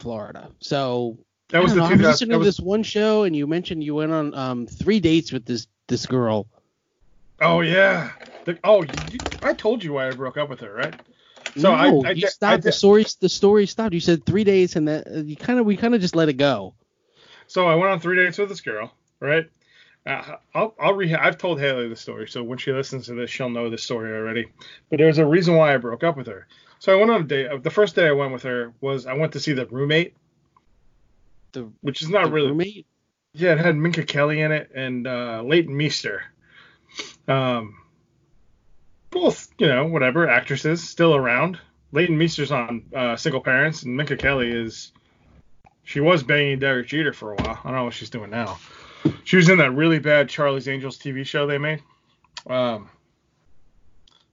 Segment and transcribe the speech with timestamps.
[0.00, 0.50] Florida.
[0.60, 1.18] So
[1.50, 3.34] That was I the know, two I was listening to was, this one show, and
[3.34, 6.46] you mentioned you went on um three dates with this this girl.
[7.40, 8.10] Oh yeah.
[8.44, 10.94] The, oh, you, I told you why I broke up with her, right?
[11.56, 12.52] So no, I, I, you stopped.
[12.52, 13.92] I the story the story stopped.
[13.92, 16.34] You said three days, and that you kind of we kind of just let it
[16.34, 16.74] go.
[17.46, 19.48] So I went on three dates with this girl, right?
[20.06, 23.30] Uh, I'll I'll re- I've told Haley the story, so when she listens to this,
[23.30, 24.46] she'll know the story already.
[24.88, 26.46] But there's a reason why I broke up with her.
[26.78, 27.48] So I went on a date.
[27.48, 30.14] uh, The first day I went with her was I went to see the roommate,
[31.52, 32.48] The, which is not really.
[32.48, 32.86] roommate.
[33.34, 36.22] Yeah, it had Minka Kelly in it and uh, Leighton Meester.
[37.28, 37.76] Um,
[39.10, 41.58] both, you know, whatever actresses still around.
[41.92, 44.92] Leighton Meester's on uh, Single Parents, and Minka Kelly is.
[45.84, 47.58] She was banging Derek Jeter for a while.
[47.62, 48.58] I don't know what she's doing now.
[49.30, 51.80] She was in that really bad Charlie's Angels TV show they made.
[52.48, 52.90] Um,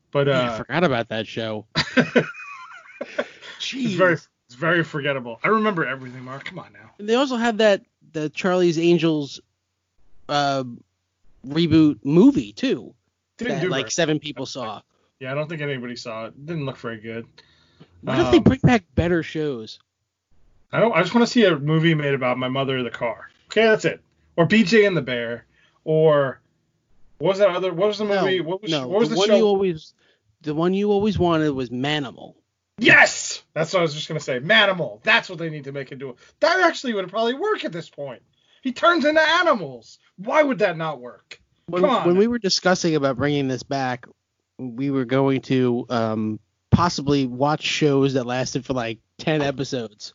[0.09, 1.67] but Yeah, I uh, forgot about that show.
[1.95, 5.39] it's very it's very forgettable.
[5.43, 6.45] I remember everything, Marc.
[6.45, 6.89] Come on now.
[6.97, 9.39] And they also had that the Charlie's Angels
[10.29, 10.63] uh,
[11.45, 12.95] reboot movie too.
[13.37, 14.81] Didn't that like very- seven people saw.
[15.19, 16.45] Yeah, I don't think anybody saw it.
[16.47, 17.27] Didn't look very good.
[18.01, 19.77] Why don't they Um, bring back better shows?
[20.71, 20.93] I don't.
[20.93, 23.29] I just want to see a movie made about my mother in the car.
[23.51, 24.01] Okay, that's it.
[24.38, 25.45] Or BJ and the Bear.
[25.83, 26.39] Or
[27.17, 27.73] what was that other?
[27.73, 28.38] What was the movie?
[28.38, 29.35] no, what was, no, what was the, the, one show?
[29.35, 29.93] you always
[30.41, 32.35] the one you always wanted was Manimal.
[32.77, 34.39] Yes, that's what I was just gonna say.
[34.39, 35.02] Manimal.
[35.03, 36.15] That's what they need to make into.
[36.39, 38.21] That actually would probably work at this point.
[38.61, 39.97] He turns into animals.
[40.17, 41.39] Why would that not work?
[41.67, 42.08] When, Come on.
[42.08, 44.05] when we were discussing about bringing this back,
[44.58, 50.14] we were going to um, possibly watch shows that lasted for like ten episodes.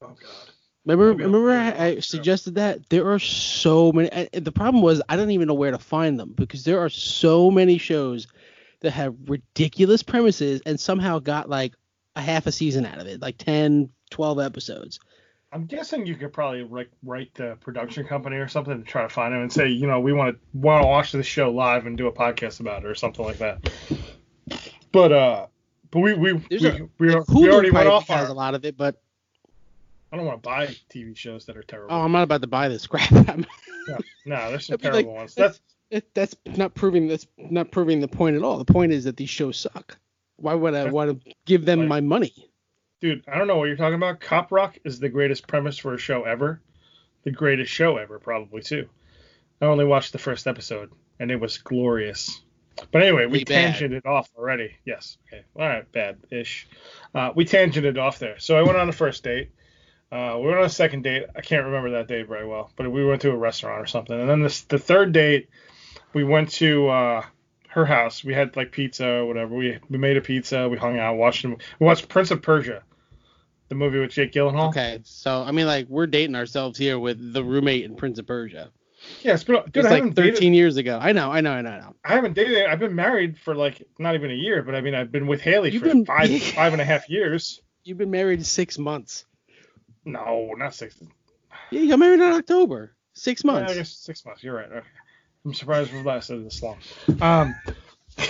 [0.00, 0.51] Oh God.
[0.84, 4.10] Remember, remember, I, I'll- suggested that there are so many.
[4.10, 6.88] and The problem was I don't even know where to find them because there are
[6.88, 8.26] so many shows
[8.80, 11.74] that have ridiculous premises and somehow got like
[12.16, 14.98] a half a season out of it, like 10, 12 episodes.
[15.52, 19.08] I'm guessing you could probably write, write the production company or something to try to
[19.10, 21.84] find them and say, you know, we want to want to watch this show live
[21.86, 23.60] and do a podcast about it or something like that.
[24.92, 25.46] But uh,
[25.90, 28.30] but we we There's we, a- we, Like, we already went off has our.
[28.30, 29.01] a lot of it, but
[30.12, 31.94] I don't want to buy TV shows that are terrible.
[31.94, 33.10] oh, I'm not about to buy this crap.
[33.28, 33.46] I'm-
[34.26, 35.34] no, there's some I'd like, terrible ones.
[35.34, 38.58] That's it, that's not proving that's not proving the point at all.
[38.58, 39.98] The point is that these shows suck.
[40.36, 42.32] Why would I want to give them like- my money?
[43.00, 43.24] dude.
[43.26, 44.20] I don't know what you're talking about.
[44.20, 46.60] Cop Rock is the greatest premise for a show ever.
[47.24, 48.88] The greatest show ever, probably too.
[49.60, 52.40] I only watched the first episode and it was glorious.
[52.92, 53.74] But anyway, we bad.
[53.74, 54.76] tangented off already.
[54.84, 55.18] Yes.
[55.26, 55.42] Okay.
[55.56, 55.90] All right.
[55.90, 56.68] Bad ish.
[57.12, 58.38] Uh, we tangented off there.
[58.38, 59.50] So I went on a first date.
[60.12, 61.24] Uh, we went on a second date.
[61.34, 64.18] I can't remember that date very well, but we went to a restaurant or something.
[64.20, 65.48] And then this, the third date,
[66.12, 67.24] we went to uh,
[67.68, 68.22] her house.
[68.22, 69.54] We had like pizza or whatever.
[69.54, 70.68] We we made a pizza.
[70.68, 72.82] We hung out, watched we watched Prince of Persia,
[73.70, 74.68] the movie with Jake Gyllenhaal.
[74.68, 78.26] Okay, so I mean, like we're dating ourselves here with the roommate in Prince of
[78.26, 78.70] Persia.
[79.22, 80.54] Yeah, it's been, dude, It's I like 13 dated.
[80.54, 80.96] years ago.
[81.02, 81.94] I know, I know, I know, I know.
[82.04, 82.66] I haven't dated.
[82.66, 85.40] I've been married for like not even a year, but I mean I've been with
[85.40, 87.62] Haley You've for been- five five and a half years.
[87.82, 89.24] You've been married six months.
[90.04, 90.96] No, not six.
[91.70, 92.94] Yeah, you got married in October.
[93.14, 93.70] Six months.
[93.70, 93.74] Yeah.
[93.74, 94.42] I guess six months.
[94.42, 94.70] You're right.
[94.70, 94.86] Okay.
[95.44, 96.78] I'm surprised we've lasted this long.
[97.20, 97.54] Um.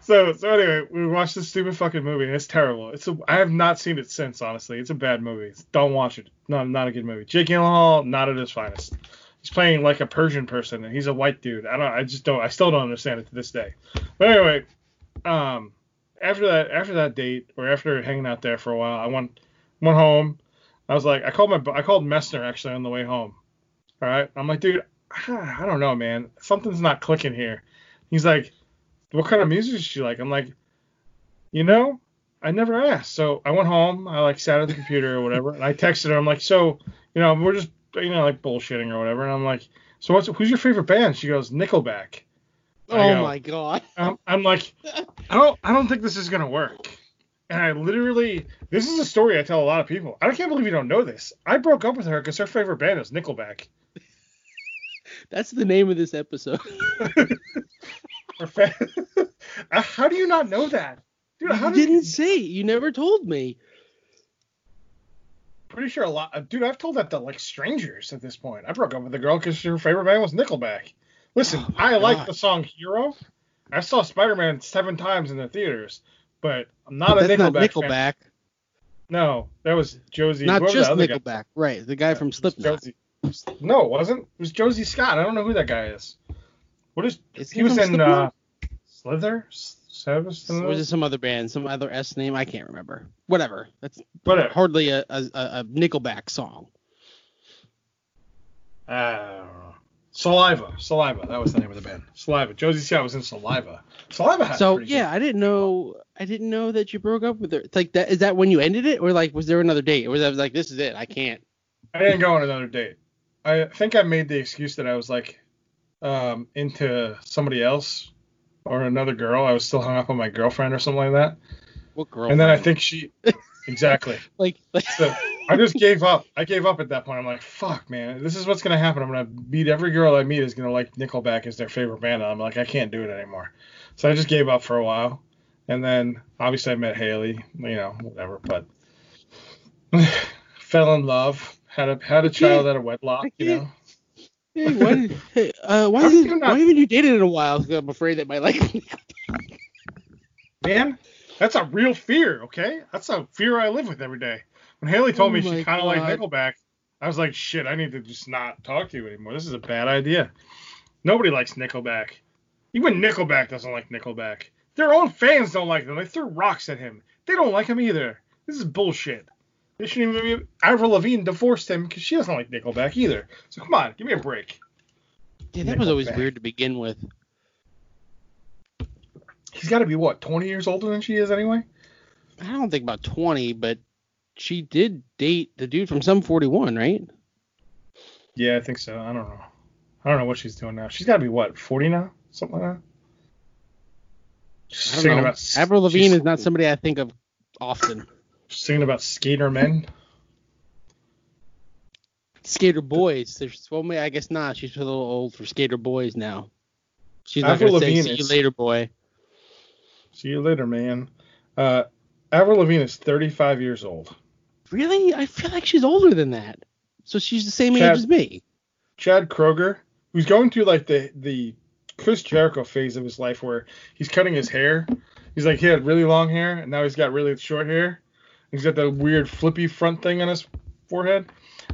[0.00, 2.90] so so anyway, we watched this stupid fucking movie and it's terrible.
[2.90, 4.42] It's a, I have not seen it since.
[4.42, 5.54] Honestly, it's a bad movie.
[5.72, 6.28] Don't watch it.
[6.48, 7.24] No, not a good movie.
[7.24, 8.94] Jake Gyllenhaal, not at his finest.
[9.40, 11.66] He's playing like a Persian person and he's a white dude.
[11.66, 11.92] I don't.
[11.92, 12.40] I just don't.
[12.40, 13.74] I still don't understand it to this day.
[14.16, 14.64] But anyway,
[15.24, 15.72] um,
[16.20, 19.38] after that after that date or after hanging out there for a while, I went
[19.84, 20.38] went home.
[20.88, 23.34] I was like, I called my I called Messner actually on the way home.
[24.02, 24.82] All right, I'm like, dude,
[25.28, 27.62] I don't know, man, something's not clicking here.
[28.10, 28.52] He's like,
[29.12, 30.18] what kind of music does she like?
[30.18, 30.48] I'm like,
[31.52, 32.00] you know,
[32.42, 33.14] I never asked.
[33.14, 34.06] So I went home.
[34.06, 36.16] I like sat at the computer or whatever, and I texted her.
[36.16, 36.78] I'm like, so,
[37.14, 39.22] you know, we're just you know like bullshitting or whatever.
[39.22, 39.66] And I'm like,
[40.00, 41.16] so what's who's your favorite band?
[41.16, 42.20] She goes, Nickelback.
[42.90, 43.82] I oh go, my god.
[43.96, 44.74] I'm, I'm like,
[45.30, 46.88] I don't, I don't think this is gonna work.
[47.50, 50.16] And I literally, this is a story I tell a lot of people.
[50.22, 51.32] I can't believe you don't know this.
[51.44, 53.68] I broke up with her because her favorite band is Nickelback.
[55.30, 56.60] That's the name of this episode.
[59.70, 60.98] Uh, how do you not know that,
[61.38, 61.52] dude?
[61.52, 62.36] How you did didn't say.
[62.36, 63.58] You never told me.
[65.68, 66.62] Pretty sure a lot, uh, dude.
[66.62, 68.64] I've told that to like strangers at this point.
[68.66, 70.92] I broke up with a girl because her favorite band was Nickelback.
[71.34, 73.14] Listen, Oh I like the song Hero.
[73.72, 76.00] I saw Spider-Man seven times in the theaters,
[76.44, 77.52] but I'm not But a that's Nickelback.
[77.54, 77.68] not fan.
[77.90, 78.14] Nickelback.
[79.08, 80.44] No, that was Josey.
[80.44, 81.14] Not just other guy?
[81.18, 81.44] Nickelback.
[81.54, 81.86] Right.
[81.86, 82.82] The guy from It Slipknot.
[82.82, 82.94] Josey-
[83.62, 84.20] No, it wasn't.
[84.20, 85.18] It was Josey Scott.
[85.18, 86.18] I don't know who that guy is.
[86.92, 87.18] What is?
[87.34, 88.30] Is he was from in uh,
[88.86, 89.46] Slither.
[90.06, 90.22] Or
[90.66, 92.34] was it some other band, some other S name?
[92.34, 93.06] I can't remember.
[93.26, 93.68] Whatever.
[93.80, 94.52] That's Whatever.
[94.52, 96.66] hardly a, a, a Nickelback song.
[98.86, 99.44] Uh,
[100.12, 100.74] Saliva.
[100.78, 101.26] Saliva.
[101.26, 102.02] That was the name of the band.
[102.14, 102.52] Saliva.
[102.54, 103.82] Josey Scott was in Saliva.
[104.10, 105.94] Saliva had So yeah, I didn't know.
[106.18, 107.60] I didn't know that you broke up with her.
[107.60, 108.10] It's like that.
[108.10, 110.36] Is that when you ended it, or like was there another date, or was that
[110.36, 110.94] like this is it?
[110.94, 111.42] I can't.
[111.92, 112.96] I didn't go on another date.
[113.44, 115.40] I think I made the excuse that I was like
[116.02, 118.12] um, into somebody else
[118.64, 119.44] or another girl.
[119.44, 121.36] I was still hung up on my girlfriend or something like that.
[121.94, 122.30] What girl?
[122.30, 123.12] And then I think she
[123.66, 124.18] exactly.
[124.38, 125.12] like, like So
[125.48, 126.26] I just gave up.
[126.36, 127.18] I gave up at that point.
[127.18, 129.02] I'm like, fuck, man, this is what's gonna happen.
[129.02, 132.22] I'm gonna beat every girl I meet is gonna like Nickelback as their favorite band.
[132.22, 133.52] And I'm like, I can't do it anymore.
[133.96, 135.22] So I just gave up for a while,
[135.68, 137.44] and then obviously I met Haley.
[137.58, 138.40] You know, whatever.
[138.42, 138.66] But
[140.58, 141.56] fell in love.
[141.66, 143.26] Had a had a child out of wedlock.
[143.38, 143.68] You know.
[144.54, 147.64] hey, why, did, hey, uh, why, you not- why haven't you dated in a while?
[147.70, 148.84] I'm afraid that my like.
[150.64, 150.98] Man,
[151.38, 152.80] that's a real fear, okay?
[152.92, 154.42] That's a fear I live with every day.
[154.80, 156.54] When Haley told Oh me she kind of liked Nickelback,
[157.00, 159.34] I was like, shit, I need to just not talk to you anymore.
[159.34, 160.30] This is a bad idea.
[161.02, 162.10] Nobody likes Nickelback.
[162.72, 164.44] Even Nickelback doesn't like Nickelback.
[164.76, 165.96] Their own fans don't like them.
[165.96, 167.02] They threw rocks at him.
[167.26, 168.20] They don't like him either.
[168.46, 169.26] This is bullshit.
[169.78, 170.46] They shouldn't even be.
[170.62, 173.28] Avril Lavigne divorced him because she doesn't like Nickelback either.
[173.50, 174.60] So come on, give me a break.
[175.52, 176.96] yeah, that was always weird to begin with.
[179.52, 181.62] He's got to be what, 20 years older than she is anyway?
[182.40, 183.78] I don't think about 20, but
[184.36, 187.08] she did date the dude from Sum 41, right?
[188.34, 188.98] Yeah, I think so.
[188.98, 189.40] I don't know.
[190.04, 190.88] I don't know what she's doing now.
[190.88, 192.10] She's got to be what, 40 now?
[192.32, 192.82] Something like that.
[194.68, 195.22] She's I don't singing know.
[195.24, 197.12] about Avril Lavigne she's is not somebody I think of
[197.60, 198.06] often.
[198.48, 199.86] singing about skater men.
[202.42, 203.36] Skater boys.
[203.36, 204.56] There's well, may- I guess not.
[204.56, 206.50] She's a little old for skater boys now.
[207.24, 208.90] She's not Avril gonna say Lavigne see you later, boy.
[210.12, 211.08] See you later, man.
[211.56, 211.84] Uh,
[212.30, 214.14] Avril Lavigne is 35 years old.
[214.70, 215.14] Really?
[215.14, 216.58] I feel like she's older than that.
[217.04, 218.42] So she's the same Chad- age as me.
[218.96, 219.78] Chad Kroeger,
[220.12, 221.54] who's going through like the the
[221.96, 224.86] Chris Jericho phase of his life where he's cutting his hair.
[225.34, 228.00] He's like he had really long hair and now he's got really short hair.
[228.50, 230.46] He's got that weird flippy front thing on his
[230.88, 231.26] forehead.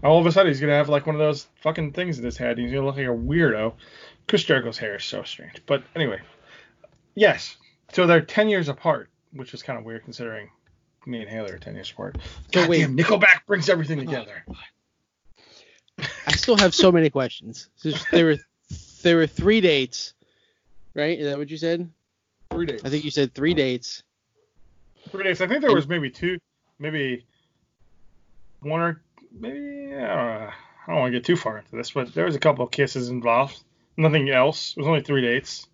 [0.03, 2.37] All of a sudden he's gonna have like one of those fucking things in his
[2.37, 2.59] head.
[2.59, 3.75] He's gonna look like a weirdo.
[4.29, 5.61] Chris Jericho's hair is so strange.
[5.67, 6.21] But anyway,
[7.15, 7.57] yes.
[7.93, 10.51] So they're 10 years apart, which is kind of weird considering
[11.07, 12.19] me and Haley are 10 years apart.
[12.55, 12.87] So wait.
[12.89, 14.45] Nickelback brings everything together.
[16.27, 17.69] I still have so many questions.
[18.11, 18.37] There were
[19.03, 20.15] there were three dates,
[20.95, 21.19] right?
[21.19, 21.91] Is that what you said?
[22.51, 22.85] Three dates.
[22.85, 24.03] I think you said three dates.
[25.11, 25.41] Three dates.
[25.41, 26.39] I think there was maybe two,
[26.79, 27.25] maybe
[28.61, 29.03] one or
[29.33, 30.43] maybe I don't.
[30.43, 30.51] Uh,
[30.87, 32.71] I don't want to get too far into this, but there was a couple of
[32.71, 33.63] kisses involved.
[33.97, 34.73] Nothing else.
[34.77, 35.69] It was only three dates.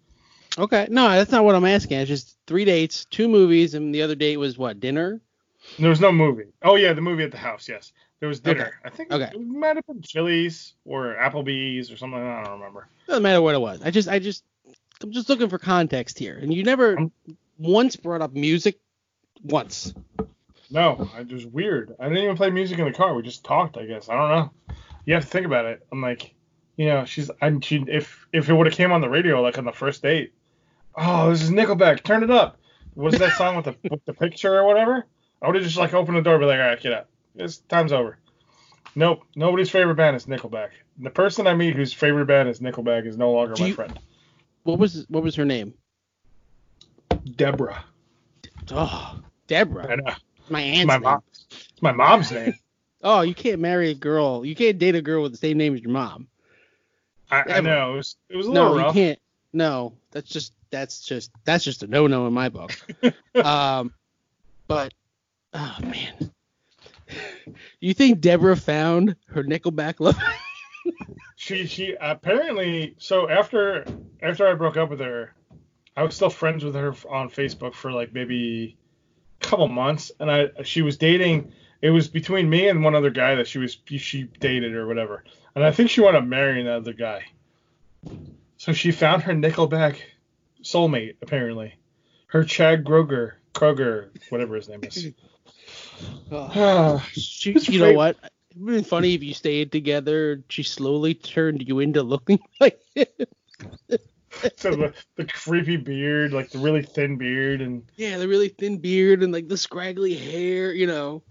[0.58, 1.99] Okay, no, that's not what I'm asking.
[1.99, 4.81] It's just three dates, two movies, and the other date was what?
[4.81, 5.20] Dinner?
[5.79, 6.52] There was no movie.
[6.62, 7.69] Oh yeah, the movie at the house.
[7.69, 8.67] Yes, there was dinner.
[8.67, 8.73] Okay.
[8.85, 9.31] I think Okay.
[9.35, 12.20] it might have been Chili's or Applebee's or something.
[12.20, 12.89] I don't remember.
[13.06, 13.82] Doesn't matter what it was.
[13.82, 14.44] I just, I just,
[15.03, 16.39] I'm just looking for context here.
[16.41, 17.13] And you never I'm-
[17.58, 18.79] once brought up music.
[19.43, 19.93] Once.
[20.70, 21.94] No, it was weird.
[22.01, 23.15] I didn't even play music in the car.
[23.15, 23.77] We just talked.
[23.77, 24.75] I guess I don't know.
[25.05, 25.87] You have to think about it.
[25.93, 26.35] I'm like,
[26.77, 27.31] you know, she's.
[27.41, 27.61] I'm.
[27.61, 30.32] She, if if it would have came on the radio like on the first date,
[30.96, 32.03] oh, this is Nickelback.
[32.03, 32.58] Turn it up.
[32.96, 35.06] Was that song with the with the picture or whatever?
[35.43, 37.06] I would have just like opened the door, and be like, all right, get out.
[37.36, 38.19] It's time's over.
[38.94, 39.22] Nope.
[39.34, 40.70] Nobody's favorite band is Nickelback.
[40.98, 43.74] The person I meet whose favorite band is Nickelback is no longer Do my you-
[43.74, 43.98] friend.
[44.64, 45.74] What was what was her name?
[47.36, 47.84] Deborah.
[48.70, 49.90] Oh, Deborah.
[49.93, 50.12] I know.
[50.48, 51.02] My It's aunt's my name.
[51.02, 51.22] mom.
[51.50, 52.55] It's my mom's name.
[53.02, 54.44] Oh, you can't marry a girl.
[54.44, 56.28] You can't date a girl with the same name as your mom.
[57.31, 57.94] I, I know.
[57.94, 59.19] It was it was a little No, you can't.
[59.52, 62.72] No, that's just that's just that's just a no no in my book.
[63.44, 63.93] um,
[64.69, 64.93] but
[65.52, 66.32] oh man,
[67.86, 70.19] you think Deborah found her Nickelback love?
[71.38, 73.84] She she apparently so after
[74.22, 75.34] after I broke up with her,
[75.94, 78.76] I was still friends with her on Facebook for like maybe
[79.40, 81.52] a couple months, and I she was dating.
[81.82, 85.24] It was between me and one other guy that she was she dated or whatever,
[85.55, 87.26] and I think she wound up marrying that other guy.
[88.56, 89.98] So she found her Nickelback
[90.62, 91.74] soulmate apparently,
[92.28, 95.12] her Chad Kroeger Kroeger whatever his name is.
[96.31, 98.17] Oh, she, you know what?
[98.50, 100.43] It'd been funny if you stayed together.
[100.48, 103.06] She slowly turned you into looking like him.
[104.56, 108.79] so the, the creepy beard, like the really thin beard, and Yeah, the really thin
[108.79, 110.72] beard and like the scraggly hair.
[110.72, 111.22] You know,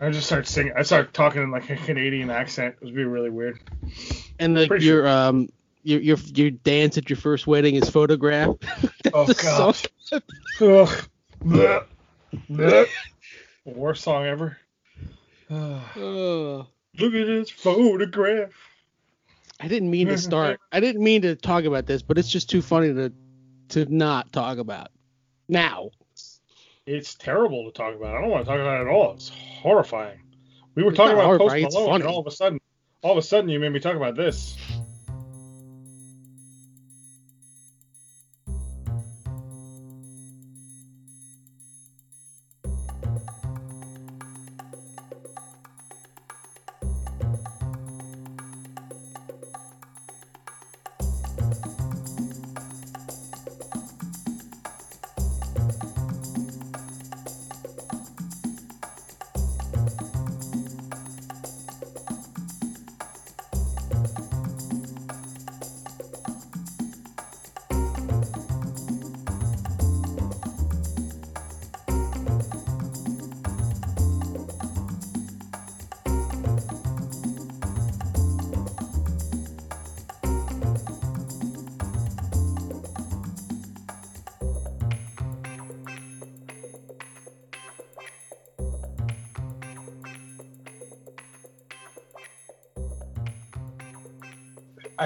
[0.00, 0.72] I just start singing.
[0.76, 2.76] I start talking in like a Canadian accent.
[2.80, 3.60] It would be really weird.
[4.38, 5.48] and like Pretty your um
[5.82, 8.64] your your your dance at your first wedding is photographed.
[9.16, 9.76] Oh, God.
[12.58, 12.88] Ugh.
[13.64, 14.58] Worst song ever.
[15.50, 16.66] Oh.
[16.98, 18.50] Look at this photograph.
[19.60, 20.58] I didn't mean to start.
[20.72, 23.12] I didn't mean to talk about this, but it's just too funny to
[23.70, 24.88] to not talk about.
[25.48, 25.90] Now,
[26.86, 28.16] It's terrible to talk about.
[28.16, 29.14] I don't want to talk about it at all.
[29.14, 30.20] It's horrifying.
[30.74, 32.60] We were It's talking about Post Malone, and all of a sudden,
[33.02, 34.56] all of a sudden, you made me talk about this.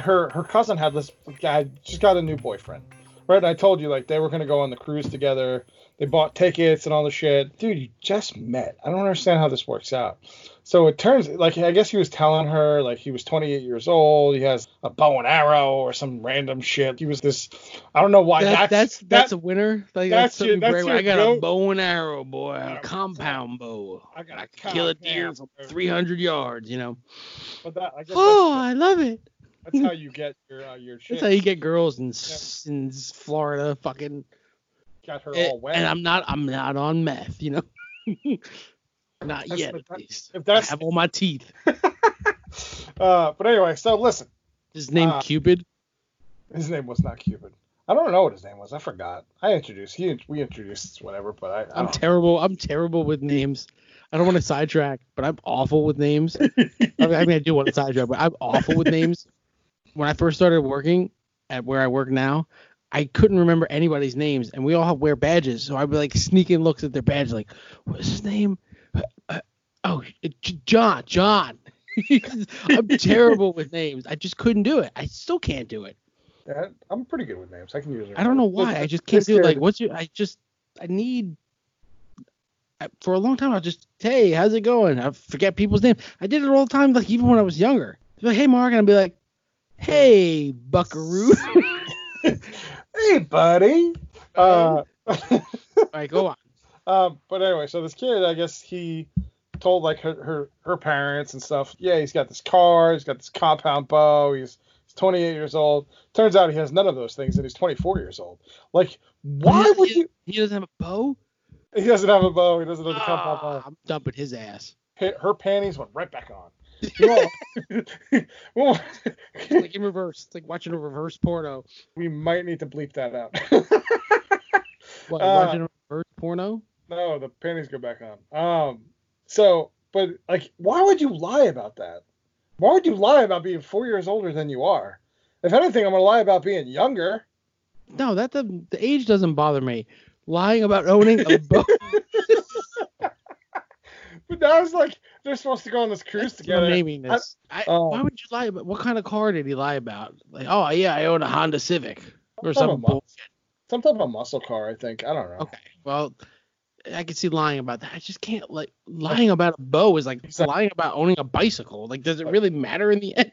[0.00, 2.85] Her her cousin had this guy just got a new boyfriend.
[3.26, 3.45] Right?
[3.45, 5.67] I told you like they were gonna go on the cruise together.
[5.99, 7.59] They bought tickets and all the shit.
[7.59, 8.76] Dude, you just met.
[8.85, 10.19] I don't understand how this works out.
[10.62, 13.88] So it turns like I guess he was telling her like he was 28 years
[13.88, 14.37] old.
[14.37, 16.99] He has a bow and arrow or some random shit.
[16.99, 17.49] He was this.
[17.95, 18.45] I don't know why.
[18.45, 19.87] that, that's that's that's a winner.
[19.95, 20.87] Like that's that's, your- that's great.
[20.87, 24.02] your I got a bow and arrow, boy, a compound bow.
[24.17, 26.71] I got can kill a deer from 300 yards.
[26.71, 26.97] You know.
[27.64, 29.21] but that, I guess Oh, I love it.
[29.72, 31.16] That's how you get your uh, your shit.
[31.20, 34.25] That's how you get girls in s in Florida, fucking.
[35.06, 35.76] got her And, all wet.
[35.76, 36.25] and I'm not.
[36.26, 37.42] I'm not on meth.
[37.42, 37.62] You know.
[39.25, 40.30] not That's- yet, if at least.
[40.34, 41.50] if I that's- have all my teeth.
[43.00, 44.28] uh, but anyway, so listen.
[44.75, 45.64] His name Uh, Cupid.
[46.54, 47.52] His name was not Cupid.
[47.88, 48.72] I don't know what his name was.
[48.75, 49.25] I forgot.
[49.40, 49.94] I introduced.
[49.96, 51.60] He we introduced whatever, but I.
[51.62, 52.38] I I'm don't- terrible.
[52.38, 53.66] I'm terrible with names.
[54.12, 56.37] I don't want to sidetrack, but I'm awful with names.
[56.40, 56.50] I
[56.98, 59.26] I mean, I do want to sidetrack, but I'm awful with names.
[59.99, 61.11] When I first started working
[61.50, 62.47] at where I work now,
[62.93, 66.14] I couldn't remember anybody's names, and we all have wear badges, so I'd be like
[66.14, 67.50] sneaking looks at their badge, like,
[67.83, 68.59] "What's his name?
[68.95, 69.40] Uh, uh,
[69.83, 70.05] oh,
[70.64, 71.02] John.
[71.05, 71.59] John."
[72.71, 74.07] I'm terrible with names.
[74.07, 74.93] I just couldn't do it.
[74.95, 75.97] I still can't do it.
[76.47, 77.75] Yeah, I'm pretty good with names.
[77.75, 78.09] I can use.
[78.14, 78.78] I don't know why.
[78.78, 79.45] I just can't do it.
[79.45, 79.93] Like, what's your?
[79.93, 80.38] I just
[80.81, 81.37] I need.
[82.81, 85.00] I, for a long time, I'll just hey, how's it going?
[85.00, 86.00] I forget people's names.
[86.21, 87.99] I did it all the time, like even when I was younger.
[88.21, 89.17] Be like, hey, Marc, and I'd be like,
[89.78, 91.32] hey, Buckaroo.
[92.23, 93.92] Hey, buddy.
[94.35, 95.40] Uh, all
[95.94, 96.37] right, go on.
[96.87, 99.06] um, but anyway, so this kid, I guess he
[99.61, 101.76] told like her, her her parents and stuff.
[101.78, 102.92] Yeah, he's got this car.
[102.92, 104.32] He's got this compound bow.
[104.35, 105.87] He's he's 28 years old.
[106.12, 108.40] Turns out he has none of those things, and he's 24 years old.
[108.73, 110.11] Like, why he, would you?
[110.26, 111.16] He doesn't have a bow.
[111.75, 112.58] He doesn't have a bow.
[112.58, 113.62] He doesn't have a compound Ah, bow.
[113.64, 114.75] I'm dumping his ass.
[114.97, 116.50] Her- Her panties went right back on.
[118.54, 118.80] Well,
[119.50, 120.25] Like in reverse.
[120.26, 121.64] It's like watching a reverse porno.
[121.97, 123.38] we might need to bleep that out.
[125.08, 125.23] What?
[125.23, 126.62] Uh, watching a reverse porno?
[126.90, 128.18] no, the panties go back on.
[128.38, 128.80] Um,
[129.26, 132.02] so, but like, why would you lie about that?
[132.58, 135.00] Why would you lie about being four years older than you are?
[135.42, 137.26] If anything, I'm gonna lie about being younger.
[137.88, 139.87] No, that the the age doesn't bother me.
[140.26, 141.64] Lying about owning a bow.
[144.28, 146.64] But now it's like they're supposed to go on this cruise That's together.
[146.64, 147.37] I'm naming this.
[147.50, 147.88] I, Oh.
[147.88, 150.14] why would you lie about what kind of car did he lie about?
[150.30, 152.02] Like, oh yeah, I own a Honda Civic
[152.38, 152.80] or Some some of 'em.
[152.80, 153.28] bullshit.
[153.70, 155.04] Some type of muscle car, I think.
[155.04, 155.37] I don't know.
[155.40, 156.14] Okay, well,
[156.94, 157.90] I could see lying about that.
[157.94, 160.54] I just can't like lying about a bow is like Exactly.
[160.54, 161.87] lying about owning a bicycle.
[161.87, 163.32] Like, does it really matter in the end?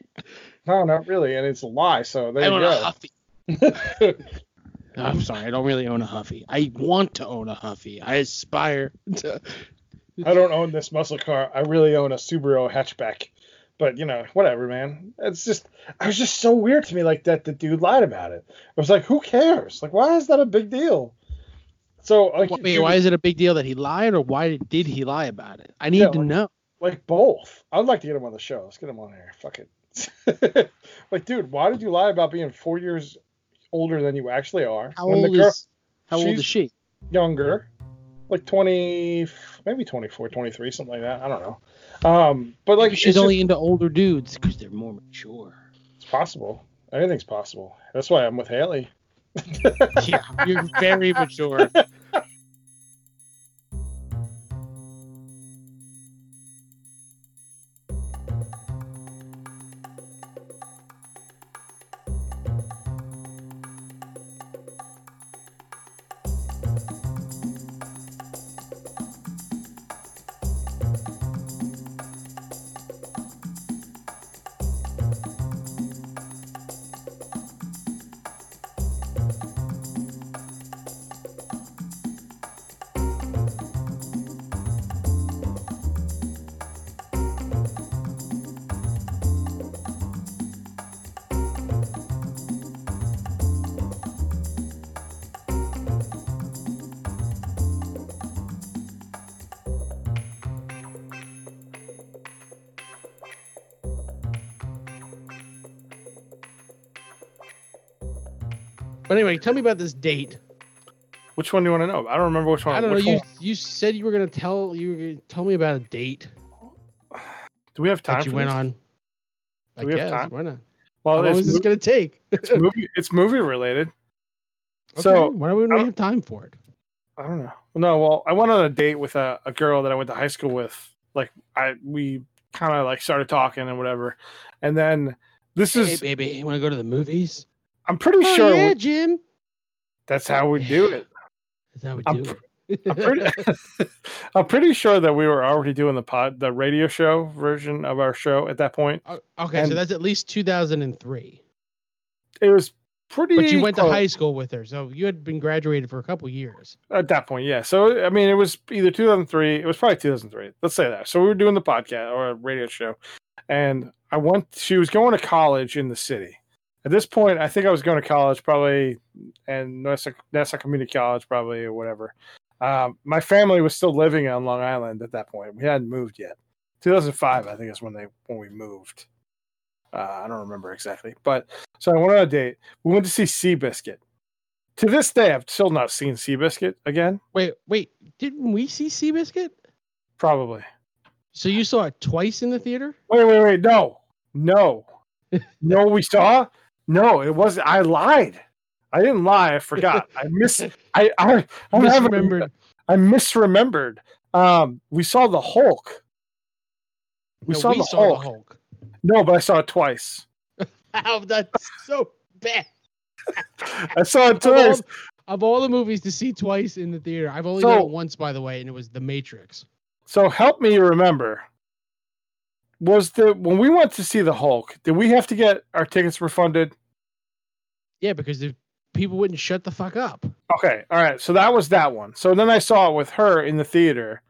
[0.66, 2.02] No, not really, and it's a lie.
[2.02, 2.82] So there I you own a go.
[2.82, 3.10] Huffy.
[4.98, 6.44] I'm sorry, I don't really own a Huffy.
[6.48, 8.00] I want to own a Huffy.
[8.02, 9.40] I aspire to.
[10.24, 11.50] I don't own this muscle car.
[11.54, 13.28] I really own a Subaru hatchback.
[13.78, 15.12] But you know, whatever, man.
[15.18, 15.68] It's just,
[16.00, 18.44] I was just so weird to me, like that the dude lied about it.
[18.48, 19.82] I was like, who cares?
[19.82, 21.12] Like, why is that a big deal?
[22.02, 24.56] So, like, Wait, dude, why is it a big deal that he lied, or why
[24.56, 25.74] did he lie about it?
[25.80, 26.48] I need Yeah, to like- know.
[26.80, 27.64] like both?
[27.72, 28.62] I'd like to get him on the show.
[28.64, 29.32] Let's get him on here.
[29.40, 30.70] Fuck it.
[31.10, 33.18] like, dude, why did you lie about being four years
[33.72, 34.92] older than you actually are?
[34.96, 35.66] How old the girl is
[36.06, 36.70] how old is she?
[37.10, 37.68] younger,
[38.28, 39.26] like 20,
[39.64, 41.22] maybe 24, 23, something like that.
[41.22, 42.10] I don't know.
[42.10, 45.54] Um, but like, Maybe she's only just, into older dudes because they're more mature.
[45.96, 46.64] it's possible.
[46.92, 47.76] Anything's possible.
[47.92, 48.88] That's why I'm with Haley.
[50.06, 51.68] yeah, you're very mature.
[109.08, 110.38] But anyway, tell me about this date.
[111.36, 112.08] Which one do you want to know?
[112.08, 112.74] I don't remember which one.
[112.76, 112.96] I don't know.
[112.96, 115.76] which You one- you said you were gonna tell you were gonna tell me about
[115.76, 116.28] a date
[117.74, 118.18] Do we have time?
[118.20, 118.54] that you for went this?
[118.54, 118.74] on.
[119.76, 120.10] I Do we have guess.
[120.10, 120.30] time?
[120.30, 120.56] Why not?
[121.04, 122.22] Well, How long it's, is this mo- gonna take?
[122.32, 122.88] it's movie.
[122.96, 123.90] It's movie related.
[124.94, 126.54] Okay, So why don't we I don't- have time for it?
[127.18, 127.52] I don't know.
[127.74, 130.14] No, well, I went on a date with a, a girl that I went to
[130.14, 130.74] high school with.
[131.14, 132.22] Like, I we
[132.54, 134.16] kind of like started talking and whatever,
[134.62, 135.14] and then
[135.54, 137.44] this is Hey, baby, you want to go to the movies?
[137.88, 139.18] I'm pretty Oh, sure yeah, we- Jim.
[140.06, 141.06] that's how we do it.
[141.74, 142.34] Is that what I'm we do?
[142.86, 143.26] I'm pretty,
[144.34, 148.00] I'm pretty sure that we were already doing the pod, the radio show version of
[148.00, 149.02] our show at that point.
[149.06, 151.42] O- okay, so that's at least 2003.
[152.40, 152.72] It was
[153.08, 153.36] pretty.
[153.36, 156.02] But you went to high school with her, so you had been graduated for a
[156.02, 156.76] couple years.
[156.90, 157.62] at that point, yeah.
[157.62, 159.56] So I mean, it was either 2003.
[159.60, 160.50] It was probably 2003.
[160.62, 161.06] Let's say that.
[161.06, 162.96] So we were doing the podcast or a radio show,
[163.48, 164.46] and I went.
[164.56, 166.36] She was going to college in the city.
[166.86, 168.96] At this point, I think I was going to college probably,
[169.48, 172.14] and Nassau, Nassau Community College probably or whatever.
[172.60, 175.56] Um, my family was still living on Long Island at that point.
[175.56, 176.38] We hadn't moved yet.
[176.82, 179.06] 2005, I think, is when they when we moved.
[179.92, 181.48] Uh, I don't remember exactly, but
[181.80, 182.56] so I went on a date.
[182.84, 183.96] We went to see Seabiscuit.
[184.76, 187.18] To this day, I've still not seen Seabiscuit again.
[187.32, 189.50] Wait, wait, didn't we see Seabiscuit?
[190.18, 190.62] Probably.
[191.32, 192.94] So you saw it twice in the theater?
[193.08, 193.60] Wait, wait, wait.
[193.60, 193.98] No,
[194.34, 194.86] no,
[195.60, 195.86] no.
[195.88, 196.46] We saw.
[196.88, 197.66] No, it wasn't.
[197.66, 198.40] I lied.
[198.92, 199.54] I didn't lie.
[199.56, 200.08] I forgot.
[200.16, 200.60] I miss.
[200.94, 201.10] I.
[201.18, 201.44] I.
[201.72, 202.50] I'm Misremembered.
[202.88, 203.98] I misremembered.
[204.32, 206.04] Um, we saw the Hulk.
[207.44, 208.18] We No, saw we the saw Hulk.
[208.18, 208.58] the Hulk.
[209.02, 210.26] No, but I saw it twice.
[210.94, 211.50] How that's
[211.84, 212.66] so bad.
[213.96, 214.82] I saw it Of all, twice.
[215.28, 218.14] of all the movies to see twice in the theater, I've only done it once,
[218.14, 219.64] by the way, and it was The Matrix.
[220.06, 221.42] So help me remember.
[222.80, 224.76] Was the when we went to see the Hulk?
[224.84, 226.74] Did we have to get our tickets refunded?
[228.00, 228.54] Yeah, because the
[228.92, 230.26] people wouldn't shut the fuck up.
[230.54, 231.20] Okay, all right.
[231.20, 232.14] So that was that one.
[232.14, 234.22] So then I saw it with her in the theater.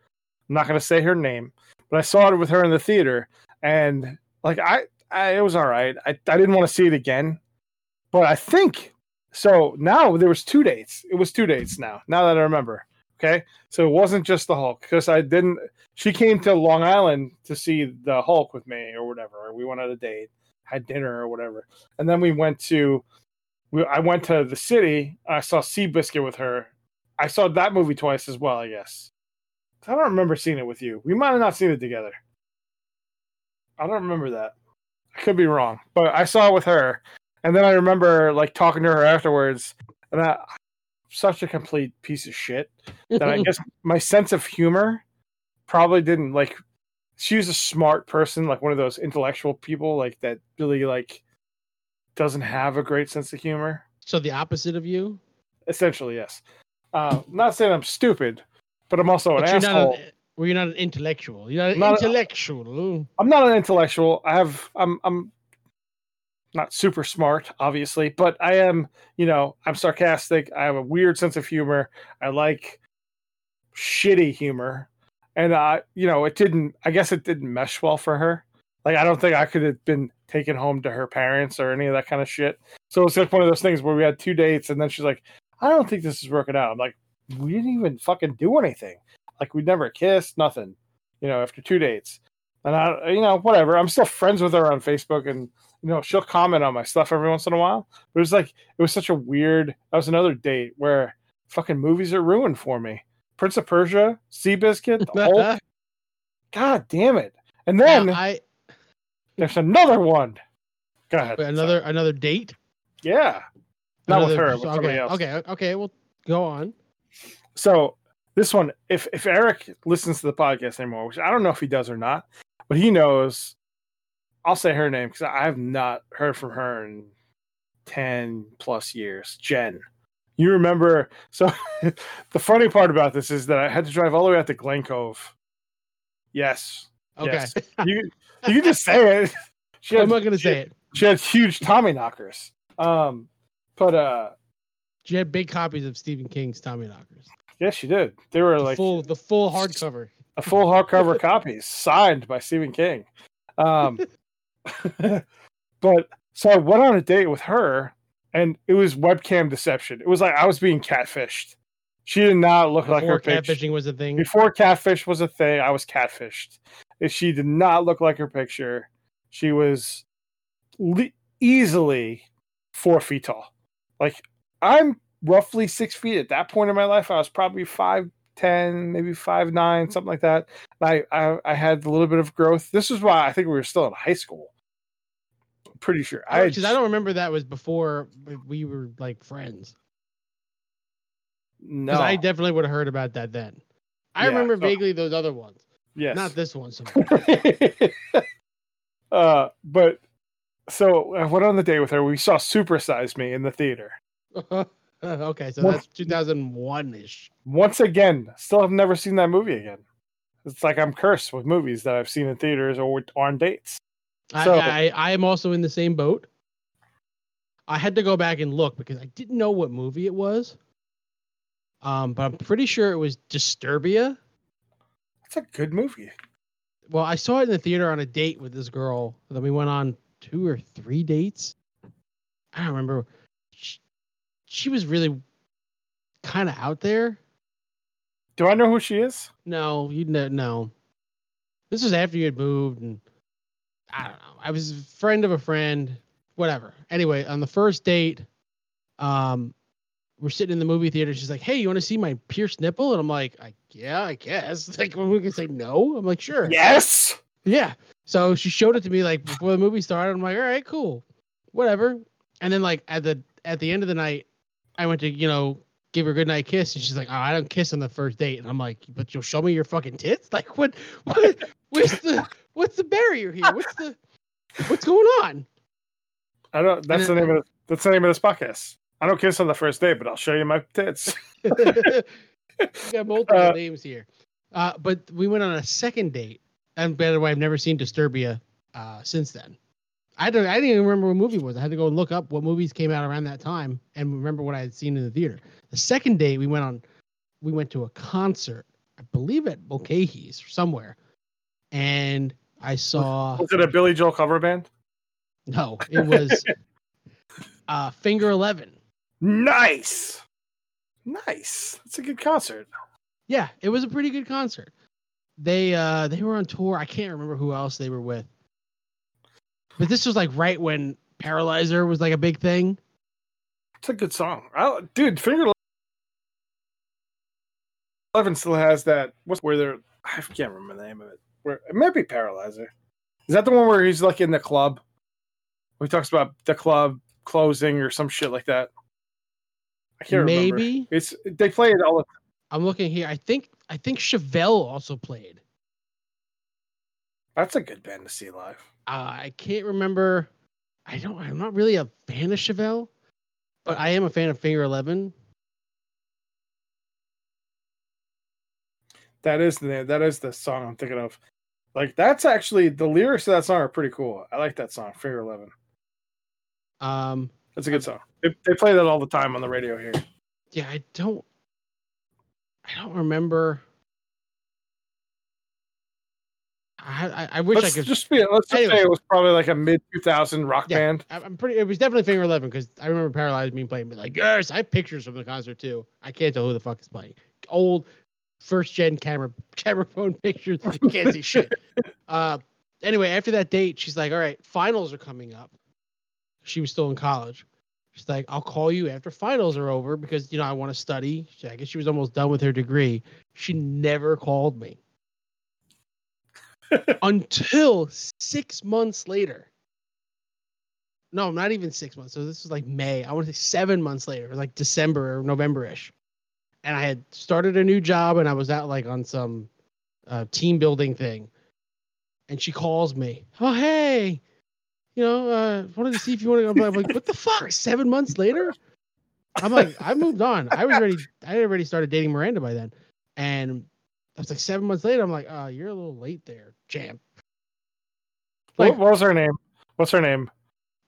[0.48, 1.52] I'm not gonna say her name,
[1.90, 3.28] but I saw it with her in the theater,
[3.62, 5.96] and like I, I it was all right.
[6.06, 7.40] I I didn't want to see it again,
[8.12, 8.94] but I think
[9.32, 9.74] so.
[9.78, 11.04] Now there was two dates.
[11.11, 12.02] It was two dates now.
[12.06, 12.87] Now that I remember.
[13.18, 15.59] Okay, so it wasn't just the Hulk because I didn't.
[15.94, 19.55] She came to Long Island to see the Hulk with me or whatever.
[19.55, 20.29] We went on a date,
[20.64, 21.66] had dinner or whatever,
[21.98, 23.02] and then we went to
[23.70, 25.18] we, I went to the city.
[25.26, 26.66] I saw Seabiscuit with her.
[27.18, 28.59] I saw that movie twice as well.
[28.59, 29.11] I guess
[29.87, 31.00] I don't remember seeing it with you.
[31.05, 32.12] We might have not seen it together.
[33.79, 34.55] I don't remember that.
[35.16, 37.02] I could be wrong, but I saw it with her,
[37.44, 39.74] and then I remember like talking to her afterwards,
[40.12, 40.38] and I
[41.16, 42.70] such a complete piece of shit
[43.09, 45.02] that I guess my sense of humor
[45.66, 46.55] probably didn't like.
[47.16, 51.22] She was a smart person, like one of those intellectual people, like that really like
[52.14, 53.83] doesn't have a great sense of humor.
[54.00, 55.18] so the opposite of you.
[55.66, 56.42] Essentially, yes.
[56.92, 58.42] Uh, not saying I'm stupid,
[58.88, 59.72] but I'm also an you're asshole.
[59.72, 60.05] not an,
[60.37, 61.50] well, you're not an intellectual.
[61.50, 63.07] You're not an Not a- intellectual.
[63.18, 64.20] I'm not an intellectual.
[64.24, 65.33] I have I'm I'm
[66.57, 70.51] not super smart, obviously, but I am, you know, I'm sarcastic.
[70.57, 71.90] I have a weird sense of humor.
[72.21, 72.81] I like
[73.77, 74.88] shitty humor.
[75.37, 78.45] And uh, you know, it didn't I guess it didn't mesh well for her.
[78.85, 81.87] Like I don't think I could have been taken home to her parents or any
[81.87, 82.59] of that kind of shit.
[82.88, 85.05] So it's like one of those things where we had two dates and then she's
[85.05, 85.23] like,
[85.61, 86.73] I don't think this is working out.
[86.73, 86.97] I'm like,
[87.38, 88.97] we didn't even fucking do anything.
[89.40, 90.75] Like we never kissed, nothing.
[91.21, 92.21] You know, after two dates.
[92.64, 93.79] And I, you know, whatever.
[93.79, 95.49] I'm still friends with her on Facebook, and
[95.82, 97.88] you know, she'll comment on my stuff every once in a while.
[98.12, 99.74] But it was like it was such a weird.
[99.90, 101.16] That was another date where
[101.48, 103.02] fucking movies are ruined for me.
[103.36, 105.58] Prince of Persia, Seabiscuit, the Hulk.
[106.52, 107.34] God damn it!
[107.66, 108.40] And Now, then I
[109.36, 110.38] there's another one.
[111.10, 111.38] Go ahead.
[111.38, 112.54] Wait, another another date.
[113.02, 113.42] Yeah.
[114.08, 115.12] Not with Another- her, with somebody okay, else.
[115.12, 115.74] okay, okay.
[115.74, 115.90] Well,
[116.26, 116.72] go on.
[117.56, 117.96] So
[118.36, 121.58] this one, if if Eric listens to the podcast anymore, which I don't know if
[121.60, 122.26] he does or not,
[122.68, 123.56] but he knows,
[124.46, 127.04] I'll say her name because I have not heard from her in
[127.85, 129.37] ten plus years.
[129.40, 129.80] Jen,
[130.37, 131.11] you remember?
[131.30, 134.38] So the funny part about this is that I had to drive all the way
[134.38, 135.35] out to Glen Cove.
[136.32, 136.87] Yes,
[137.18, 137.32] Okay.
[137.32, 137.54] Yes.
[137.87, 138.09] you
[138.46, 139.35] you can just say it.
[139.80, 140.72] She I'm had, not gonna say it.
[140.96, 142.50] she had huge Tommy knockers.
[142.76, 143.28] Um,
[143.76, 144.30] but uh,
[145.04, 147.28] She had big copies of Stephen King's Tommy Knockers.
[147.61, 148.14] yes, she did.
[148.32, 150.09] They were The like full the full hardcover.
[150.37, 153.04] a full hardcover copy signed by Stephen King.
[153.59, 154.00] Um,
[155.81, 157.94] but so I went on a date with her,
[158.33, 160.00] and it was webcam deception.
[160.00, 161.57] It was like I was being catfished.
[162.05, 163.55] She did not look like Before her picture.
[163.55, 164.16] catfishing was a thing.
[164.16, 166.59] Before catfish was a thing, I was catfished.
[167.00, 168.88] If she did not look like her picture,
[169.31, 170.05] she was
[170.79, 172.22] le- easily
[172.72, 173.52] four feet tall.
[173.98, 174.22] Like
[174.62, 177.11] I'm roughly six feet at that point in my life.
[177.11, 180.48] I was probably five ten, maybe five nine, something like that.
[180.81, 182.70] I, I I had a little bit of growth.
[182.70, 184.52] This is why I think we were still in high school.
[185.87, 186.25] Pretty sure.
[186.29, 188.09] I Because I don't remember that was before
[188.49, 189.77] we were like friends.
[191.61, 191.92] no.
[191.92, 193.61] I definitely would have heard about that then.
[194.12, 195.61] I Yeah, remember so- vaguely those other ones,
[195.94, 196.16] yes.
[196.16, 196.72] not this one.
[196.72, 196.83] So
[199.12, 200.01] uh, but
[200.68, 202.03] so I went on the date with her.
[202.03, 203.92] We saw Super Size Me in the theater.
[205.05, 207.31] okay, so that's 2001 ish.
[207.44, 209.79] Once again, still have never seen that movie again.
[210.44, 213.79] It's like I'm cursed with movies that I've seen in theaters or on dates.
[214.32, 216.26] So- I, I I am also in the same boat.
[217.68, 220.56] I had to go back and look because I didn't know what movie it was.
[221.82, 224.16] Um, but I'm pretty sure it was Disturbia.
[225.26, 226.10] It's a good movie.
[226.88, 229.16] Well, I saw it in the theater on a date with this girl.
[229.30, 231.56] Then we went on two or three dates.
[232.54, 233.06] I don't remember.
[233.50, 233.78] She,
[234.46, 235.20] she was really
[236.22, 237.18] kind of out there.
[238.36, 239.30] Do I know who she is?
[239.44, 240.70] No, you know, no.
[241.70, 243.00] This was after you had moved, and
[243.96, 244.40] I don't know.
[244.42, 245.96] I was a friend of a friend,
[246.35, 246.74] whatever.
[246.90, 248.22] Anyway, on the first date,
[248.98, 249.54] um,
[250.20, 251.12] we're sitting in the movie theater.
[251.14, 254.02] She's like, "Hey, you want to see my pierced nipple?" And I'm like, I, "Yeah,
[254.02, 257.18] I guess." Like, we can say no, I'm like, "Sure." Yes.
[257.44, 257.74] Yeah.
[258.04, 260.12] So she showed it to me like before the movie started.
[260.12, 261.04] I'm like, all right, cool,
[261.52, 261.98] whatever.
[262.40, 264.26] And then like at the at the end of the night,
[264.78, 265.59] I went to you know
[265.92, 267.88] give her a good night kiss, and she's like, oh, I don't kiss on the
[267.88, 268.38] first date.
[268.38, 270.28] And I'm like, but you'll show me your fucking tits?
[270.32, 270.74] Like what?
[271.04, 271.44] What?
[271.70, 272.26] What's the
[272.57, 273.45] what's the barrier here?
[273.53, 273.95] What's the
[274.66, 275.47] what's going on?
[276.53, 276.87] I don't.
[276.88, 278.77] That's the name of that's the name of this podcast.
[279.01, 281.14] I don't kiss on the first date, but I'll show you my tits.
[281.45, 281.53] we
[282.92, 284.07] got multiple Uh, names here.
[284.53, 286.40] Uh, but we went on a second date,
[286.79, 288.40] and by the way, I've never seen Disturbia
[288.75, 289.57] uh, since then.
[290.16, 290.47] I don't.
[290.47, 291.59] I didn't even remember what movie it was.
[291.59, 294.14] I had to go and look up what movies came out around that time and
[294.14, 295.38] remember what I had seen in the theater.
[295.71, 296.83] The second date, we went on.
[297.42, 298.64] We went to a concert,
[298.99, 300.97] I believe at Mulcahy's or somewhere,
[301.71, 302.33] and
[302.66, 303.37] I saw.
[303.37, 304.68] Was it a Billy Joel cover band?
[305.46, 306.44] No, it was
[307.68, 308.72] uh, Finger Eleven.
[309.20, 310.20] Nice.
[311.05, 311.79] Nice.
[311.85, 312.66] That's a good concert.
[313.29, 314.72] Yeah, it was a pretty good concert.
[315.38, 316.76] They uh they were on tour.
[316.76, 318.26] I can't remember who else they were with.
[319.79, 322.79] But this was like right when Paralyzer was like a big thing.
[323.79, 324.48] It's a good song.
[324.57, 325.52] I, dude, Finger
[328.12, 329.12] Eleven still has that.
[329.24, 329.79] What's where they're?
[330.05, 331.20] I can't remember the name of it.
[331.46, 332.74] Where it might be Paralyzer.
[333.28, 334.80] Is that the one where he's like in the club?
[335.78, 338.70] Where he talks about the club closing or some shit like that.
[340.00, 340.56] I can't remember.
[340.56, 341.98] Maybe It's they play it all.
[341.98, 342.04] the
[342.50, 343.06] I'm looking here.
[343.06, 345.40] I think I think Chevelle also played.
[347.37, 348.61] That's a good band to see live.
[348.88, 350.28] Uh, I can't remember.
[350.85, 351.16] I don't.
[351.16, 352.88] I'm not really a fan of Chevelle,
[353.64, 355.12] but I am a fan of Finger Eleven.
[359.22, 361.20] That is the that is the song I'm thinking of.
[361.76, 364.24] Like that's actually the lyrics of that song are pretty cool.
[364.32, 365.50] I like that song, Finger Eleven.
[366.80, 367.98] Um, That's a good song.
[368.22, 369.92] They, they play that all the time on the radio here.
[370.52, 371.22] yeah, I don't.
[372.64, 373.60] I don't remember.
[376.78, 377.86] I I, I wish Let's I could.
[377.86, 378.76] just be let's just Anyway.
[378.76, 380.78] say it was probably like a mid 2000 rock Yeah.
[380.78, 381.04] band.
[381.10, 381.58] I'm pretty.
[381.58, 383.88] It was definitely Finger Eleven because I remember Paralyzed being playing.
[383.88, 385.86] But like, yes, I have pictures from the concert too.
[386.02, 387.14] I can't tell who the fuck is playing.
[387.48, 387.86] Old
[388.40, 390.61] first gen camera camera phone pictures.
[390.83, 391.53] You can't see shit.
[392.09, 392.38] Uh,
[392.83, 395.51] anyway, after that date, she's like, "All right, finals are coming up."
[396.44, 397.46] She was still in college.
[397.92, 400.75] She's like, "I'll call you after finals are over because you know I want to
[400.75, 403.03] study." She- I guess she was almost done with her degree.
[403.35, 404.79] She never called me
[407.03, 407.88] until
[408.20, 409.51] six months later.
[411.12, 412.12] no, not even six months.
[412.12, 413.03] So this was like May.
[413.05, 415.92] I want to say seven months later, like December or November ish.
[416.66, 419.48] And I had started a new job and I was out like on some
[420.09, 421.29] uh, team building thing.
[422.29, 423.24] And she calls me.
[423.40, 424.20] Oh hey,
[424.96, 426.64] you know, uh, wanted to see if you want to.
[426.64, 427.52] I'm like, what the fuck?
[427.52, 428.52] Seven months later.
[429.37, 430.48] I'm like, I moved on.
[430.50, 432.72] I was already, I had already started dating Miranda by then,
[433.16, 433.64] and
[434.16, 435.02] I was like seven months later.
[435.02, 437.00] I'm like, oh, you're a little late there, champ.
[438.57, 439.33] What, Like, what was her name?
[439.76, 440.31] What's her name?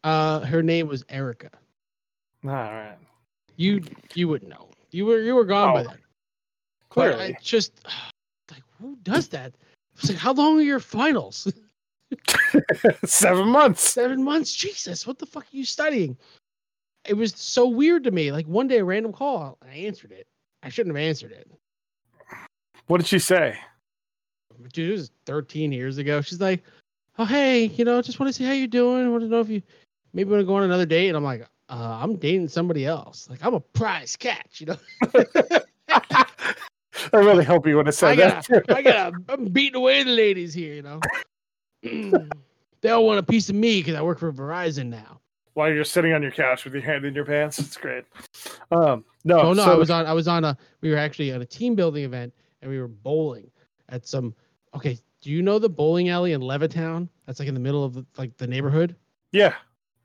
[0.02, 1.50] uh, her name was Erica.
[2.44, 2.96] All right.
[3.56, 3.82] You,
[4.14, 4.67] you wouldn't know.
[4.90, 5.98] You were, you were gone by Oh, then.
[5.98, 7.34] But Clearly.
[7.34, 7.72] I just
[8.50, 9.52] like, who does that?
[9.54, 11.52] I was like, how long are your finals?
[13.04, 13.82] Seven months.
[13.82, 14.54] Seven months.
[14.54, 16.16] Jesus, what the fuck are you studying?
[17.06, 18.32] It was so weird to me.
[18.32, 20.26] Like one day, a random call, I answered it.
[20.62, 21.50] I shouldn't have answered it.
[22.86, 23.58] What did she say?
[24.72, 26.20] dude, it was 13 years ago.
[26.20, 26.64] She's like,
[27.18, 29.10] "Oh, hey, you know, just want to see how you're doing.
[29.10, 29.62] Want to know if you
[30.12, 33.28] maybe want to go on another date." And I'm like, uh, "I'm dating somebody else.
[33.28, 34.78] Like, I'm a prize catch, you know.
[37.12, 38.48] I really hope you would have I said that.
[38.48, 41.00] got, I got, I'm beating away the ladies here, you know.
[42.80, 45.20] they all want a piece of me because I work for Verizon now.
[45.54, 48.04] While you're sitting on your couch with your hand in your pants, it's great.
[48.70, 51.32] Um, no, Oh no, so I was on, I was on a, we were actually
[51.32, 53.50] at a team building event and we were bowling
[53.88, 54.34] at some.
[54.74, 57.08] Okay, do you know the bowling alley in Levittown?
[57.26, 58.94] That's like in the middle of the, like the neighborhood.
[59.32, 59.54] yeah,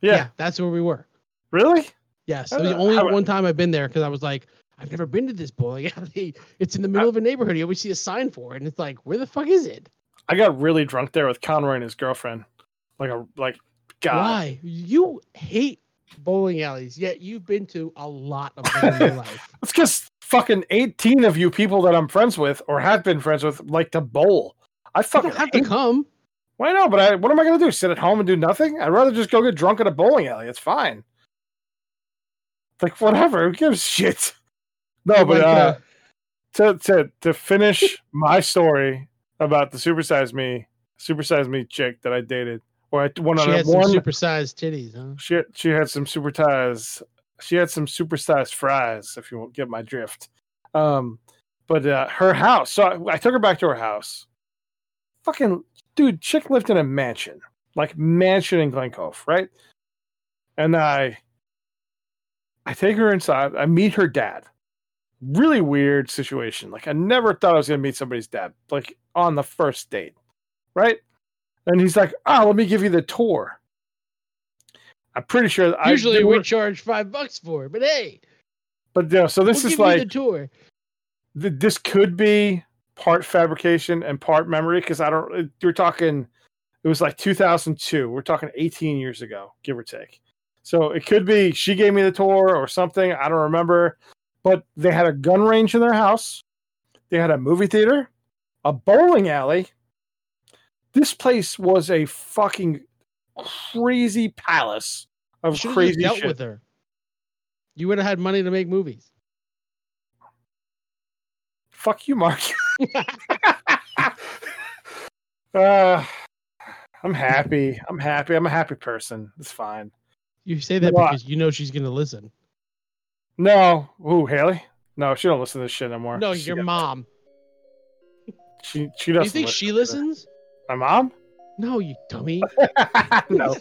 [0.02, 1.08] yeah, that's where we were.
[1.54, 1.88] Really?
[2.28, 4.48] Yes, was the the- only one time I've been there because I was like,
[4.80, 6.34] I've never been to this bowling alley.
[6.60, 7.56] It's in the middle of a neighborhood.
[7.58, 9.88] You always see a sign for it, and it's like, where the fuck is it?
[10.28, 12.44] I got really drunk there with Conroy and his girlfriend.
[13.00, 13.58] Like a like,
[14.02, 14.60] God, Why?
[14.64, 15.80] You hate
[16.20, 19.50] bowling alleys, yet you've been to a lot of them in your life.
[19.62, 23.44] it's because fucking eighteen of you people that I'm friends with or have been friends
[23.44, 24.56] with like to bowl.
[24.96, 26.06] I You fucking don't have to come.
[26.58, 26.90] Why not?
[26.92, 27.72] But I, what am I gonna do?
[27.72, 28.80] Sit at home and do nothing?
[28.80, 30.48] I'd rather just go get drunk at a bowling alley.
[30.48, 31.04] It's fine.
[32.84, 33.48] Like whatever.
[33.48, 34.34] Who gives shit?
[35.06, 35.76] No, but uh,
[36.54, 39.10] to to to finish my story
[39.42, 40.66] about the supersize me,
[40.98, 43.92] supersize me chick that I dated, or I went on she had some one.
[43.92, 45.16] supersized titties, huh?
[45.18, 47.04] she she had some super ties.
[47.42, 50.30] She had some supersized fries, if you won't get my drift.
[50.74, 51.20] Um,
[51.68, 52.72] but uh, her house.
[52.72, 54.28] So I, I took her back to her house.
[55.26, 55.66] Fucking
[55.96, 57.42] dude, chick lived in a mansion,
[57.76, 59.50] like mansion in Glen Cove, right?
[60.58, 61.18] And I,
[62.66, 63.56] I take her inside.
[63.56, 64.46] I meet her dad.
[65.22, 66.72] Really weird situation.
[66.72, 70.16] Like I never thought I was gonna meet somebody's dad, like on the first date,
[70.76, 70.98] right?
[71.68, 73.60] And he's like, "Oh, let me give you the tour."
[75.16, 75.80] I'm pretty sure.
[75.80, 78.20] I, Usually they we were- charge five bucks for it, but hey,
[78.94, 79.28] but yeah.
[79.28, 80.50] So this we'll is like you the tour.
[81.40, 82.64] th- this could be
[82.96, 85.52] part fabrication and part memory because I don't.
[85.62, 86.28] We're talking.
[86.84, 88.10] It was like 2002.
[88.10, 90.20] We're talking 18 years ago, give or take.
[90.64, 93.12] So it could be she gave me the tour or something.
[93.12, 93.98] I don't remember.
[94.44, 96.44] But they had a gun range in their house.
[97.10, 98.10] They had a movie theater,
[98.66, 99.68] a bowling alley.
[100.94, 102.82] This place was a fucking
[103.38, 105.08] crazy palace
[105.44, 106.28] of should have crazy dealt shit.
[106.28, 106.62] with her.
[107.76, 109.12] You would have had money to make movies.
[111.72, 112.40] Fuck you, Marc.
[115.54, 116.06] uh,
[117.04, 117.80] I'm happy.
[117.90, 118.36] I'm happy.
[118.36, 119.32] I'm a happy person.
[119.40, 119.92] It's fine.
[120.46, 122.32] You say that I- because you know she's gonna listen.
[123.38, 124.62] No, ooh, Haley.
[124.96, 126.20] No, she don't listen to this shit anymore.
[126.20, 127.08] No, she, your mom.
[128.64, 129.26] She she doesn't.
[129.26, 130.28] you think listen she listens?
[130.70, 131.12] My mom?
[131.58, 132.42] No, you dummy.
[133.30, 133.56] no,